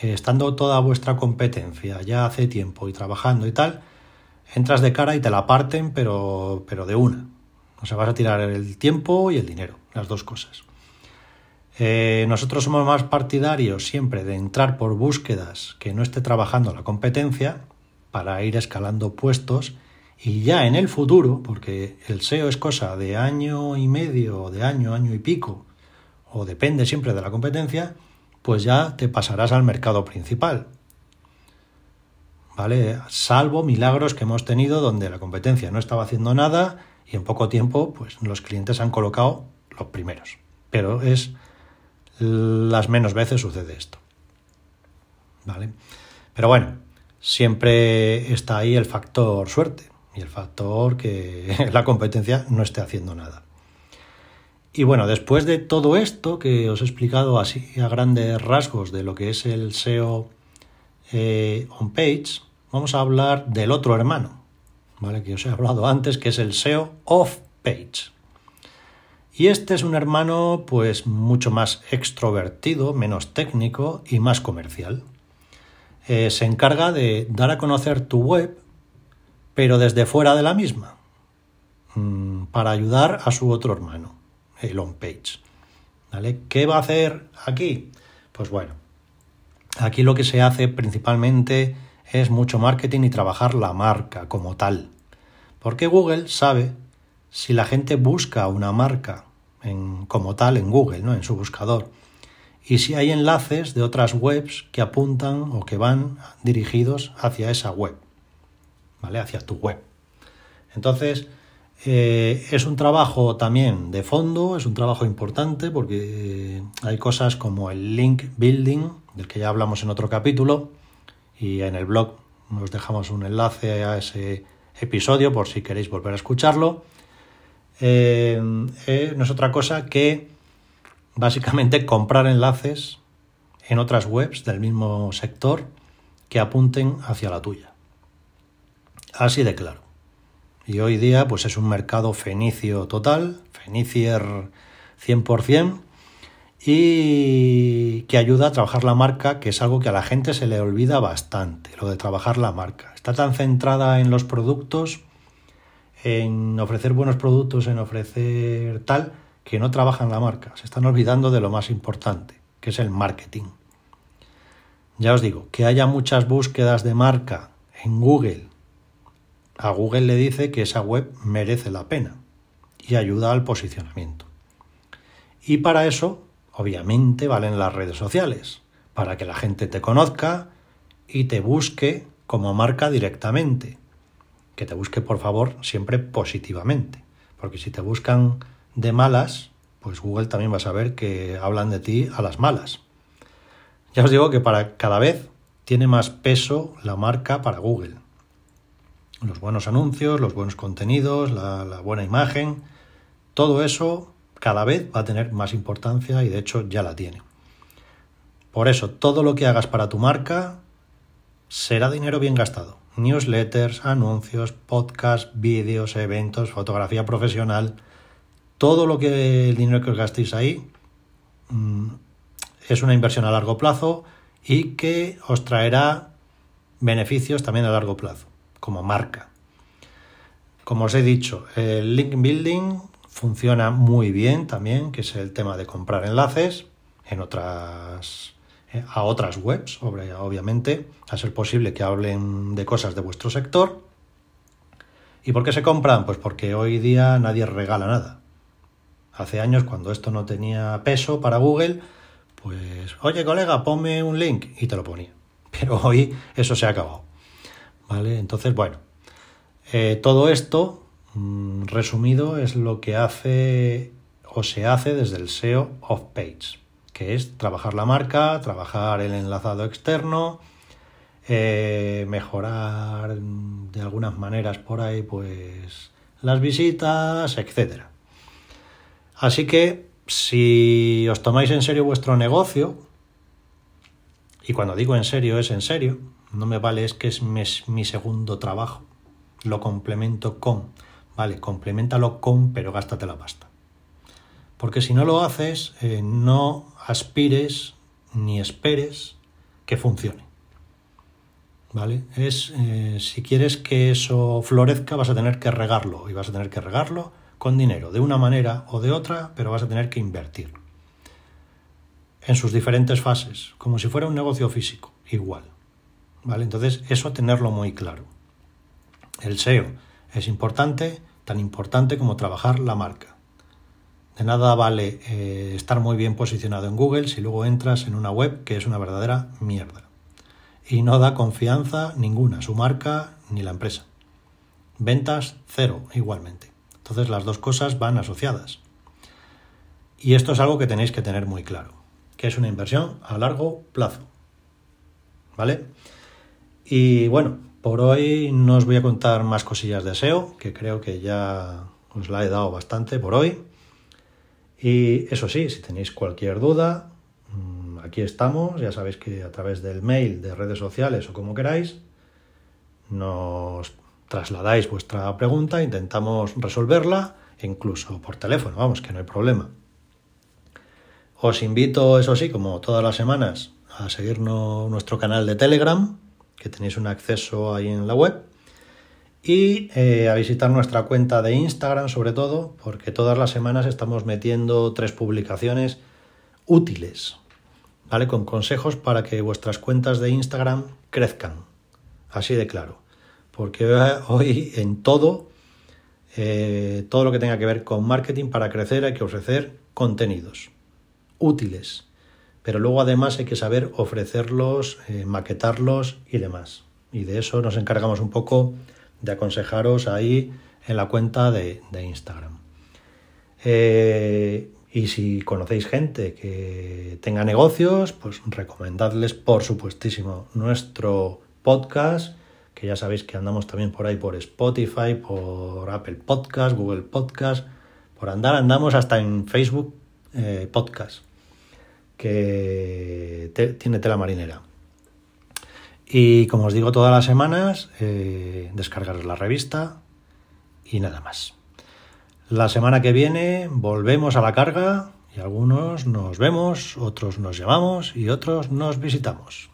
eh, 0.00 0.12
estando 0.12 0.54
toda 0.54 0.80
vuestra 0.80 1.16
competencia 1.16 2.02
ya 2.02 2.26
hace 2.26 2.48
tiempo 2.48 2.88
y 2.88 2.92
trabajando 2.92 3.46
y 3.46 3.52
tal, 3.52 3.82
entras 4.54 4.80
de 4.80 4.92
cara 4.92 5.14
y 5.14 5.20
te 5.20 5.30
la 5.30 5.46
parten, 5.46 5.92
pero 5.92 6.64
pero 6.68 6.84
de 6.84 6.96
una. 6.96 7.26
O 7.80 7.86
sea, 7.86 7.96
vas 7.96 8.08
a 8.08 8.14
tirar 8.14 8.40
el 8.40 8.76
tiempo 8.76 9.30
y 9.30 9.38
el 9.38 9.46
dinero, 9.46 9.76
las 9.94 10.08
dos 10.08 10.24
cosas. 10.24 10.64
Eh, 11.78 12.26
nosotros 12.28 12.64
somos 12.64 12.84
más 12.84 13.04
partidarios 13.04 13.86
siempre 13.86 14.24
de 14.24 14.34
entrar 14.34 14.76
por 14.76 14.94
búsquedas 14.94 15.76
que 15.78 15.94
no 15.94 16.02
esté 16.02 16.20
trabajando 16.20 16.74
la 16.74 16.82
competencia 16.82 17.62
para 18.10 18.42
ir 18.42 18.56
escalando 18.56 19.14
puestos 19.14 19.74
y 20.24 20.42
ya 20.42 20.66
en 20.66 20.76
el 20.76 20.88
futuro, 20.88 21.42
porque 21.42 21.96
el 22.06 22.20
SEO 22.20 22.48
es 22.48 22.56
cosa 22.56 22.96
de 22.96 23.16
año 23.16 23.76
y 23.76 23.88
medio, 23.88 24.50
de 24.50 24.62
año, 24.62 24.94
año 24.94 25.12
y 25.14 25.18
pico, 25.18 25.66
o 26.30 26.44
depende 26.44 26.86
siempre 26.86 27.12
de 27.12 27.20
la 27.20 27.32
competencia, 27.32 27.96
pues 28.42 28.62
ya 28.62 28.96
te 28.96 29.08
pasarás 29.08 29.50
al 29.50 29.64
mercado 29.64 30.04
principal. 30.04 30.68
¿Vale? 32.56 33.00
Salvo 33.08 33.64
milagros 33.64 34.14
que 34.14 34.22
hemos 34.22 34.44
tenido 34.44 34.80
donde 34.80 35.10
la 35.10 35.18
competencia 35.18 35.72
no 35.72 35.80
estaba 35.80 36.04
haciendo 36.04 36.34
nada 36.34 36.84
y 37.04 37.16
en 37.16 37.24
poco 37.24 37.48
tiempo 37.48 37.92
pues 37.92 38.22
los 38.22 38.42
clientes 38.42 38.78
han 38.78 38.90
colocado 38.90 39.46
los 39.76 39.88
primeros. 39.88 40.38
Pero 40.70 41.02
es 41.02 41.32
las 42.18 42.88
menos 42.88 43.14
veces 43.14 43.40
sucede 43.40 43.74
esto. 43.76 43.98
¿Vale? 45.46 45.70
Pero 46.34 46.46
bueno, 46.46 46.74
siempre 47.20 48.32
está 48.32 48.58
ahí 48.58 48.76
el 48.76 48.84
factor 48.84 49.48
suerte 49.48 49.91
y 50.14 50.20
el 50.20 50.28
factor 50.28 50.96
que 50.96 51.70
la 51.72 51.84
competencia 51.84 52.46
no 52.48 52.62
esté 52.62 52.80
haciendo 52.80 53.14
nada. 53.14 53.42
Y 54.74 54.84
bueno, 54.84 55.06
después 55.06 55.44
de 55.44 55.58
todo 55.58 55.96
esto 55.96 56.38
que 56.38 56.70
os 56.70 56.80
he 56.80 56.84
explicado 56.84 57.38
así 57.38 57.78
a 57.80 57.88
grandes 57.88 58.40
rasgos 58.40 58.90
de 58.90 59.02
lo 59.02 59.14
que 59.14 59.28
es 59.28 59.44
el 59.44 59.74
SEO 59.74 60.28
eh, 61.12 61.66
on 61.78 61.92
page, 61.92 62.40
vamos 62.70 62.94
a 62.94 63.00
hablar 63.00 63.46
del 63.48 63.70
otro 63.70 63.94
hermano, 63.94 64.42
¿vale? 64.98 65.22
Que 65.22 65.34
os 65.34 65.44
he 65.44 65.50
hablado 65.50 65.86
antes, 65.86 66.16
que 66.16 66.30
es 66.30 66.38
el 66.38 66.54
SEO 66.54 66.92
off 67.04 67.38
page. 67.62 68.12
Y 69.34 69.48
este 69.48 69.74
es 69.74 69.82
un 69.82 69.94
hermano 69.94 70.64
pues 70.66 71.06
mucho 71.06 71.50
más 71.50 71.82
extrovertido, 71.90 72.94
menos 72.94 73.34
técnico 73.34 74.02
y 74.08 74.20
más 74.20 74.40
comercial. 74.40 75.02
Eh, 76.08 76.30
se 76.30 76.46
encarga 76.46 76.92
de 76.92 77.26
dar 77.30 77.50
a 77.50 77.58
conocer 77.58 78.00
tu 78.00 78.22
web, 78.22 78.58
pero 79.54 79.78
desde 79.78 80.06
fuera 80.06 80.34
de 80.34 80.42
la 80.42 80.54
misma, 80.54 80.96
mm, 81.94 82.44
para 82.46 82.70
ayudar 82.70 83.20
a 83.24 83.30
su 83.30 83.50
otro 83.50 83.72
hermano, 83.72 84.14
el 84.60 84.78
on-page. 84.78 85.40
¿Vale? 86.10 86.40
¿Qué 86.48 86.66
va 86.66 86.76
a 86.76 86.80
hacer 86.80 87.28
aquí? 87.46 87.90
Pues 88.32 88.50
bueno, 88.50 88.74
aquí 89.78 90.02
lo 90.02 90.14
que 90.14 90.24
se 90.24 90.42
hace 90.42 90.68
principalmente 90.68 91.74
es 92.12 92.30
mucho 92.30 92.58
marketing 92.58 93.04
y 93.04 93.10
trabajar 93.10 93.54
la 93.54 93.72
marca 93.72 94.28
como 94.28 94.56
tal. 94.56 94.90
Porque 95.58 95.86
Google 95.86 96.28
sabe 96.28 96.72
si 97.30 97.54
la 97.54 97.64
gente 97.64 97.96
busca 97.96 98.46
una 98.48 98.72
marca 98.72 99.24
como 100.08 100.34
tal 100.34 100.56
en 100.56 100.70
Google, 100.70 101.00
¿no? 101.00 101.14
en 101.14 101.22
su 101.22 101.36
buscador, 101.36 101.88
y 102.64 102.78
si 102.78 102.94
hay 102.94 103.10
enlaces 103.10 103.74
de 103.74 103.82
otras 103.82 104.14
webs 104.14 104.64
que 104.72 104.80
apuntan 104.80 105.42
o 105.52 105.64
que 105.64 105.76
van 105.76 106.18
dirigidos 106.42 107.12
hacia 107.16 107.50
esa 107.50 107.70
web, 107.70 107.96
hacia 109.02 109.40
tu 109.40 109.54
web. 109.54 109.78
Entonces, 110.74 111.26
eh, 111.84 112.46
es 112.50 112.64
un 112.64 112.76
trabajo 112.76 113.36
también 113.36 113.90
de 113.90 114.02
fondo, 114.02 114.56
es 114.56 114.66
un 114.66 114.74
trabajo 114.74 115.04
importante 115.04 115.70
porque 115.70 116.58
eh, 116.58 116.62
hay 116.82 116.98
cosas 116.98 117.36
como 117.36 117.70
el 117.70 117.96
link 117.96 118.24
building, 118.36 118.88
del 119.14 119.28
que 119.28 119.40
ya 119.40 119.48
hablamos 119.48 119.82
en 119.82 119.90
otro 119.90 120.08
capítulo, 120.08 120.70
y 121.38 121.62
en 121.62 121.74
el 121.74 121.86
blog 121.86 122.14
nos 122.50 122.70
dejamos 122.70 123.10
un 123.10 123.24
enlace 123.24 123.84
a 123.84 123.98
ese 123.98 124.44
episodio 124.80 125.32
por 125.32 125.48
si 125.48 125.62
queréis 125.62 125.90
volver 125.90 126.12
a 126.12 126.16
escucharlo. 126.16 126.84
Eh, 127.80 128.38
no 128.40 129.24
es 129.24 129.30
otra 129.30 129.50
cosa 129.50 129.86
que 129.86 130.28
básicamente 131.16 131.84
comprar 131.84 132.26
enlaces 132.26 132.98
en 133.68 133.78
otras 133.78 134.06
webs 134.06 134.44
del 134.44 134.60
mismo 134.60 135.10
sector 135.12 135.64
que 136.28 136.40
apunten 136.40 136.96
hacia 137.06 137.30
la 137.30 137.42
tuya. 137.42 137.71
Así 139.12 139.42
de 139.42 139.54
claro. 139.54 139.80
Y 140.66 140.80
hoy 140.80 140.96
día 140.96 141.28
pues 141.28 141.44
es 141.44 141.56
un 141.56 141.68
mercado 141.68 142.12
fenicio 142.14 142.86
total, 142.86 143.40
fenicier 143.52 144.22
100%, 145.04 145.80
y 146.64 148.02
que 148.02 148.18
ayuda 148.18 148.48
a 148.48 148.52
trabajar 148.52 148.84
la 148.84 148.94
marca, 148.94 149.40
que 149.40 149.48
es 149.48 149.60
algo 149.62 149.80
que 149.80 149.88
a 149.88 149.92
la 149.92 150.02
gente 150.02 150.32
se 150.32 150.46
le 150.46 150.60
olvida 150.60 151.00
bastante, 151.00 151.70
lo 151.80 151.88
de 151.88 151.96
trabajar 151.96 152.38
la 152.38 152.52
marca. 152.52 152.92
Está 152.94 153.12
tan 153.12 153.34
centrada 153.34 154.00
en 154.00 154.10
los 154.10 154.24
productos 154.24 155.00
en 156.04 156.58
ofrecer 156.58 156.92
buenos 156.92 157.16
productos, 157.16 157.66
en 157.66 157.78
ofrecer 157.78 158.80
tal, 158.80 159.12
que 159.44 159.58
no 159.58 159.70
trabajan 159.70 160.10
la 160.10 160.20
marca. 160.20 160.52
Se 160.56 160.64
están 160.64 160.84
olvidando 160.84 161.30
de 161.30 161.40
lo 161.40 161.50
más 161.50 161.70
importante, 161.70 162.40
que 162.60 162.70
es 162.70 162.78
el 162.78 162.90
marketing. 162.90 163.44
Ya 164.98 165.14
os 165.14 165.20
digo, 165.20 165.48
que 165.50 165.64
haya 165.64 165.86
muchas 165.86 166.28
búsquedas 166.28 166.84
de 166.84 166.94
marca 166.94 167.50
en 167.84 168.00
Google. 168.00 168.51
A 169.56 169.70
Google 169.70 170.02
le 170.02 170.16
dice 170.16 170.50
que 170.50 170.62
esa 170.62 170.80
web 170.80 171.12
merece 171.24 171.70
la 171.70 171.88
pena 171.88 172.16
y 172.80 172.96
ayuda 172.96 173.32
al 173.32 173.44
posicionamiento. 173.44 174.26
Y 175.44 175.58
para 175.58 175.86
eso, 175.86 176.22
obviamente, 176.52 177.28
valen 177.28 177.58
las 177.58 177.74
redes 177.74 177.96
sociales, 177.96 178.62
para 178.94 179.16
que 179.16 179.24
la 179.24 179.34
gente 179.34 179.66
te 179.66 179.80
conozca 179.80 180.48
y 181.08 181.24
te 181.24 181.40
busque 181.40 182.06
como 182.26 182.54
marca 182.54 182.90
directamente 182.90 183.78
que 184.56 184.66
te 184.66 184.74
busque 184.74 185.00
por 185.00 185.18
favor 185.18 185.56
siempre 185.62 185.98
positivamente, 185.98 187.02
porque 187.40 187.58
si 187.58 187.70
te 187.70 187.80
buscan 187.80 188.38
de 188.74 188.92
malas, 188.92 189.50
pues 189.80 190.00
Google 190.00 190.26
también 190.26 190.52
va 190.52 190.58
a 190.58 190.60
saber 190.60 190.94
que 190.94 191.38
hablan 191.40 191.70
de 191.70 191.80
ti 191.80 192.08
a 192.14 192.22
las 192.22 192.38
malas. 192.38 192.80
Ya 193.94 194.04
os 194.04 194.10
digo 194.10 194.30
que 194.30 194.40
para 194.40 194.76
cada 194.76 194.98
vez 194.98 195.28
tiene 195.64 195.86
más 195.86 196.10
peso 196.10 196.74
la 196.82 196.96
marca 196.96 197.42
para 197.42 197.58
Google. 197.58 197.96
Los 199.22 199.40
buenos 199.40 199.68
anuncios, 199.68 200.20
los 200.20 200.34
buenos 200.34 200.56
contenidos, 200.56 201.30
la, 201.30 201.80
buena 201.80 202.02
imagen, 202.02 202.62
todo 203.34 203.64
eso 203.64 204.12
cada 204.34 204.64
vez 204.64 204.90
va 204.94 205.00
a 205.00 205.04
tener 205.04 205.32
más 205.32 205.54
importancia 205.54 206.24
y 206.24 206.28
de 206.28 206.38
hecho 206.38 206.68
ya 206.68 206.82
la 206.82 206.96
tiene. 206.96 207.22
Por 208.50 208.68
eso, 208.68 208.90
todo 208.90 209.22
lo 209.22 209.34
que 209.34 209.46
hagas 209.46 209.66
para 209.66 209.88
tu 209.88 209.98
marca 209.98 210.58
será 211.48 211.90
dinero 211.90 212.18
bien 212.18 212.34
gastado. 212.34 212.78
Newsletters, 212.96 213.84
anuncios, 213.86 214.52
podcasts, 214.52 215.30
vídeos, 215.34 215.96
eventos, 215.96 216.50
fotografía 216.50 217.06
profesional, 217.06 217.76
todo 218.58 218.86
lo 218.86 218.98
que 218.98 219.48
el 219.48 219.56
dinero 219.56 219.82
que 219.82 219.90
os 219.90 219.96
gastéis 219.96 220.34
ahí 220.34 220.68
mm, 221.48 221.88
es 222.68 222.82
una 222.82 222.94
inversión 222.94 223.24
a 223.24 223.30
largo 223.30 223.56
plazo 223.56 224.04
y 224.44 224.74
que 224.74 225.18
os 225.28 225.44
traerá 225.44 226.10
beneficios 226.80 227.42
también 227.42 227.66
a 227.66 227.70
largo 227.70 227.96
plazo, 227.96 228.26
como 228.62 228.84
marca. 228.84 229.28
Como 230.62 230.84
os 230.84 230.94
he 230.94 231.02
dicho, 231.02 231.46
el 231.56 231.96
link 231.96 232.14
building 232.16 232.78
funciona 233.08 233.72
muy 233.72 234.12
bien 234.12 234.46
también, 234.46 234.92
que 234.92 235.00
es 235.00 235.16
el 235.16 235.32
tema 235.32 235.56
de 235.56 235.66
comprar 235.66 236.04
enlaces 236.04 236.66
en 237.10 237.20
otras 237.20 238.34
eh, 238.72 238.84
a 238.88 239.02
otras 239.02 239.36
webs, 239.36 239.82
obviamente, 239.82 240.86
a 241.10 241.16
ser 241.16 241.34
posible 241.34 241.74
que 241.74 241.82
hablen 241.82 242.54
de 242.54 242.64
cosas 242.64 242.94
de 242.94 243.00
vuestro 243.00 243.30
sector. 243.30 243.82
¿Y 245.24 245.32
por 245.32 245.42
qué 245.42 245.50
se 245.50 245.62
compran? 245.62 246.06
Pues 246.06 246.18
porque 246.18 246.54
hoy 246.54 246.78
día 246.78 247.18
nadie 247.18 247.44
regala 247.46 247.88
nada. 247.88 248.20
Hace 249.12 249.40
años, 249.40 249.64
cuando 249.64 249.90
esto 249.90 250.12
no 250.12 250.24
tenía 250.24 250.82
peso 250.84 251.20
para 251.20 251.38
Google, 251.38 251.80
pues, 252.40 252.94
oye 253.02 253.24
colega, 253.24 253.64
ponme 253.64 254.04
un 254.04 254.20
link 254.20 254.46
y 254.60 254.68
te 254.68 254.76
lo 254.76 254.84
ponía. 254.84 255.10
Pero 255.50 255.80
hoy 255.82 256.16
eso 256.36 256.54
se 256.54 256.66
ha 256.66 256.68
acabado. 256.68 257.11
¿Vale? 257.92 258.18
Entonces, 258.18 258.54
bueno, 258.54 258.78
eh, 259.72 260.00
todo 260.02 260.30
esto, 260.30 260.82
mm, 261.12 261.64
resumido, 261.66 262.38
es 262.38 262.56
lo 262.56 262.80
que 262.80 262.96
hace 262.96 263.92
o 264.24 264.42
se 264.42 264.64
hace 264.64 264.94
desde 264.94 265.16
el 265.16 265.28
SEO 265.28 265.70
off 265.82 266.00
page 266.14 266.62
que 266.94 267.14
es 267.14 267.36
trabajar 267.36 267.74
la 267.74 267.84
marca, 267.84 268.40
trabajar 268.40 269.00
el 269.00 269.12
enlazado 269.12 269.64
externo, 269.64 270.40
eh, 271.28 272.06
mejorar 272.08 273.16
de 273.16 273.80
algunas 273.80 274.18
maneras 274.18 274.58
por 274.58 274.80
ahí 274.80 275.02
pues 275.02 275.90
las 276.22 276.40
visitas, 276.40 277.36
etcétera. 277.36 277.90
Así 279.16 279.46
que 279.46 279.86
si 280.06 281.06
os 281.10 281.22
tomáis 281.22 281.50
en 281.50 281.62
serio 281.62 281.84
vuestro 281.84 282.16
negocio, 282.16 282.74
y 284.46 284.52
cuando 284.54 284.74
digo 284.76 284.96
en 284.96 285.04
serio 285.04 285.38
es 285.38 285.50
en 285.50 285.62
serio, 285.62 285.98
no 286.32 286.46
me 286.46 286.58
vale 286.58 286.84
es 286.84 286.94
que 286.94 287.08
es 287.08 287.22
mi, 287.22 287.84
segundo 287.84 288.38
trabajo, 288.38 288.82
lo 289.44 289.60
complemento 289.60 290.40
con, 290.40 290.70
vale, 291.16 291.40
complementalo 291.40 292.20
con, 292.20 292.52
pero 292.52 292.72
gástate 292.72 293.06
la 293.06 293.16
pasta. 293.16 293.48
Porque 294.56 294.80
si 294.80 294.94
no 294.94 295.04
lo 295.04 295.22
haces, 295.22 295.74
eh, 295.80 296.00
no 296.02 296.72
aspires 296.86 297.74
ni 298.14 298.40
esperes 298.40 299.16
que 299.66 299.76
funcione. 299.76 300.24
¿Vale? 301.72 302.04
Es, 302.16 302.52
eh, 302.56 302.98
si 303.00 303.22
quieres 303.22 303.56
que 303.56 303.90
eso 303.90 304.42
florezca, 304.42 304.96
vas 304.96 305.08
a 305.08 305.14
tener 305.14 305.38
que 305.38 305.50
regarlo 305.50 306.08
y 306.10 306.12
vas 306.12 306.28
a 306.28 306.32
tener 306.32 306.50
que 306.50 306.60
regarlo 306.60 307.12
con 307.38 307.58
dinero, 307.58 307.90
de 307.90 308.00
una 308.00 308.18
manera 308.18 308.66
o 308.68 308.80
de 308.80 308.92
otra, 308.92 309.32
pero 309.34 309.50
vas 309.50 309.62
a 309.62 309.68
tener 309.68 309.88
que 309.88 309.98
invertir. 309.98 310.52
En 312.24 312.36
sus 312.36 312.52
diferentes 312.52 313.00
fases, 313.00 313.54
como 313.58 313.78
si 313.78 313.88
fuera 313.88 314.06
un 314.06 314.14
negocio 314.14 314.48
físico, 314.48 314.92
igual. 315.10 315.42
¿Vale? 316.24 316.44
Entonces, 316.44 316.82
eso 316.88 317.12
tenerlo 317.12 317.50
muy 317.50 317.72
claro. 317.72 318.04
El 319.20 319.38
SEO 319.38 319.66
es 320.14 320.28
importante, 320.28 321.00
tan 321.24 321.40
importante 321.40 321.98
como 321.98 322.16
trabajar 322.16 322.58
la 322.58 322.74
marca. 322.74 323.16
De 324.16 324.24
nada 324.24 324.54
vale 324.54 325.00
eh, 325.08 325.54
estar 325.56 325.80
muy 325.80 325.96
bien 325.96 326.16
posicionado 326.16 326.66
en 326.66 326.76
Google 326.76 327.08
si 327.08 327.20
luego 327.20 327.44
entras 327.44 327.86
en 327.86 327.94
una 327.94 328.10
web 328.10 328.44
que 328.44 328.56
es 328.56 328.66
una 328.66 328.78
verdadera 328.78 329.28
mierda. 329.40 329.84
Y 330.68 330.82
no 330.82 330.98
da 330.98 331.14
confianza 331.14 331.94
ninguna, 331.96 332.42
su 332.42 332.54
marca 332.54 333.14
ni 333.30 333.42
la 333.42 333.50
empresa. 333.50 333.84
Ventas 334.78 335.36
cero 335.46 335.84
igualmente. 335.94 336.52
Entonces 336.76 337.08
las 337.08 337.24
dos 337.24 337.38
cosas 337.38 337.78
van 337.78 337.96
asociadas. 337.96 338.60
Y 339.98 340.14
esto 340.14 340.32
es 340.32 340.40
algo 340.40 340.58
que 340.58 340.66
tenéis 340.66 340.92
que 340.92 341.02
tener 341.02 341.26
muy 341.26 341.42
claro, 341.42 341.72
que 342.16 342.26
es 342.26 342.36
una 342.36 342.48
inversión 342.48 342.98
a 343.02 343.16
largo 343.18 343.62
plazo. 343.72 344.00
¿Vale? 345.36 345.66
Y 346.74 347.06
bueno, 347.08 347.36
por 347.60 347.82
hoy 347.82 348.32
no 348.32 348.56
os 348.56 348.64
voy 348.64 348.76
a 348.76 348.80
contar 348.80 349.24
más 349.24 349.44
cosillas 349.44 349.84
de 349.84 349.94
SEO, 349.94 350.38
que 350.38 350.54
creo 350.54 350.80
que 350.80 351.00
ya 351.00 351.64
os 351.90 352.08
la 352.08 352.24
he 352.24 352.30
dado 352.30 352.50
bastante 352.50 352.98
por 352.98 353.12
hoy. 353.12 353.42
Y 354.58 355.06
eso 355.12 355.28
sí, 355.28 355.50
si 355.50 355.60
tenéis 355.60 355.92
cualquier 355.92 356.40
duda, 356.40 356.88
mm, 357.28 357.80
aquí 357.80 358.00
estamos. 358.00 358.58
Ya 358.58 358.72
sabéis 358.72 358.96
que 358.96 359.22
a 359.22 359.30
través 359.30 359.62
del 359.62 359.82
mail, 359.82 360.22
de 360.22 360.34
redes 360.34 360.60
sociales 360.60 361.10
o 361.10 361.12
como 361.12 361.34
queráis, 361.34 361.76
nos 362.88 363.74
trasladáis 364.08 364.70
vuestra 364.70 365.14
pregunta, 365.18 365.62
intentamos 365.62 366.32
resolverla, 366.38 367.16
incluso 367.42 368.00
por 368.00 368.16
teléfono, 368.16 368.56
vamos, 368.56 368.80
que 368.80 368.94
no 368.94 369.00
hay 369.00 369.04
problema. 369.04 369.50
Os 371.20 371.42
invito, 371.42 371.98
eso 371.98 372.16
sí, 372.16 372.30
como 372.30 372.62
todas 372.62 372.82
las 372.82 372.96
semanas, 372.96 373.52
a 373.68 373.90
seguirnos 373.90 374.70
nuestro 374.70 374.98
canal 374.98 375.26
de 375.26 375.36
Telegram, 375.36 375.98
que 376.42 376.48
tenéis 376.48 376.76
un 376.76 376.88
acceso 376.88 377.54
ahí 377.54 377.68
en 377.68 377.86
la 377.86 377.94
web 377.94 378.22
y 379.22 379.70
eh, 379.76 380.08
a 380.08 380.14
visitar 380.14 380.50
nuestra 380.50 380.82
cuenta 380.82 381.22
de 381.22 381.32
Instagram 381.32 381.88
sobre 381.88 382.12
todo, 382.12 382.56
porque 382.62 382.90
todas 382.90 383.16
las 383.16 383.30
semanas 383.30 383.66
estamos 383.66 384.04
metiendo 384.04 384.74
tres 384.74 384.90
publicaciones 384.90 385.78
útiles, 386.46 387.16
¿vale? 387.88 388.08
Con 388.08 388.24
consejos 388.24 388.74
para 388.74 389.04
que 389.04 389.20
vuestras 389.20 389.58
cuentas 389.58 390.00
de 390.00 390.10
Instagram 390.10 390.64
crezcan, 390.90 391.44
así 392.10 392.34
de 392.34 392.48
claro. 392.48 392.78
Porque 393.30 393.64
hoy 394.08 394.52
en 394.56 394.82
todo, 394.82 395.30
eh, 396.16 396.84
todo 396.88 397.04
lo 397.04 397.12
que 397.12 397.20
tenga 397.20 397.38
que 397.38 397.46
ver 397.46 397.62
con 397.62 397.86
marketing 397.86 398.30
para 398.30 398.50
crecer 398.50 398.84
hay 398.84 398.94
que 398.94 399.04
ofrecer 399.04 399.56
contenidos 399.74 400.50
útiles, 401.22 401.84
pero 402.42 402.58
luego 402.58 402.80
además 402.80 403.18
hay 403.18 403.24
que 403.24 403.36
saber 403.36 403.70
ofrecerlos, 403.76 404.78
eh, 404.88 405.04
maquetarlos 405.06 405.98
y 406.10 406.18
demás. 406.18 406.64
Y 406.92 407.04
de 407.04 407.18
eso 407.18 407.40
nos 407.40 407.56
encargamos 407.56 408.00
un 408.00 408.10
poco 408.10 408.54
de 409.00 409.12
aconsejaros 409.12 409.88
ahí 409.88 410.32
en 410.66 410.76
la 410.76 410.88
cuenta 410.88 411.30
de, 411.30 411.60
Instagram. 411.72 412.38
Eh, 413.44 414.50
y 414.72 414.86
si 414.86 415.22
conocéis 415.22 415.66
gente 415.66 416.14
que 416.14 416.98
tenga 417.02 417.24
negocios, 417.24 417.92
pues 417.92 418.22
recomendadles 418.26 419.14
por 419.14 419.42
supuestísimo 419.42 420.28
nuestro 420.34 421.20
podcast, 421.42 422.16
que 422.54 422.68
ya 422.68 422.76
sabéis 422.76 423.04
que 423.04 423.16
andamos 423.16 423.46
también 423.46 423.72
por 423.72 423.86
ahí 423.86 423.96
por 423.96 424.14
Spotify, 424.16 424.94
por 424.94 425.68
Apple 425.70 425.96
Podcast, 425.96 426.56
Google 426.56 426.82
Podcast, 426.82 427.46
por 427.98 428.08
andar 428.08 428.34
andamos 428.34 428.74
hasta 428.74 428.98
en 428.98 429.26
Facebook 429.26 429.74
eh, 430.14 430.48
Podcast, 430.50 431.02
que 432.02 433.30
tiene 433.60 433.78
tela 433.78 433.96
marinera. 433.96 434.42
Y 435.86 436.26
como 436.26 436.46
os 436.46 436.52
digo 436.52 436.72
todas 436.72 436.90
las 436.90 437.04
semanas, 437.04 437.70
eh, 437.78 438.50
descargaros 438.54 439.04
la 439.04 439.14
revista 439.14 439.82
y 440.64 440.80
nada 440.80 441.00
más. 441.00 441.34
La 442.28 442.48
semana 442.48 442.82
que 442.82 442.90
viene 442.90 443.48
volvemos 443.48 444.16
a 444.16 444.20
la 444.20 444.32
carga 444.32 444.90
y 445.16 445.20
algunos 445.20 445.86
nos 445.86 446.18
vemos, 446.18 446.76
otros 446.76 447.20
nos 447.20 447.38
llamamos 447.38 447.94
y 447.94 448.08
otros 448.08 448.50
nos 448.50 448.80
visitamos. 448.80 449.51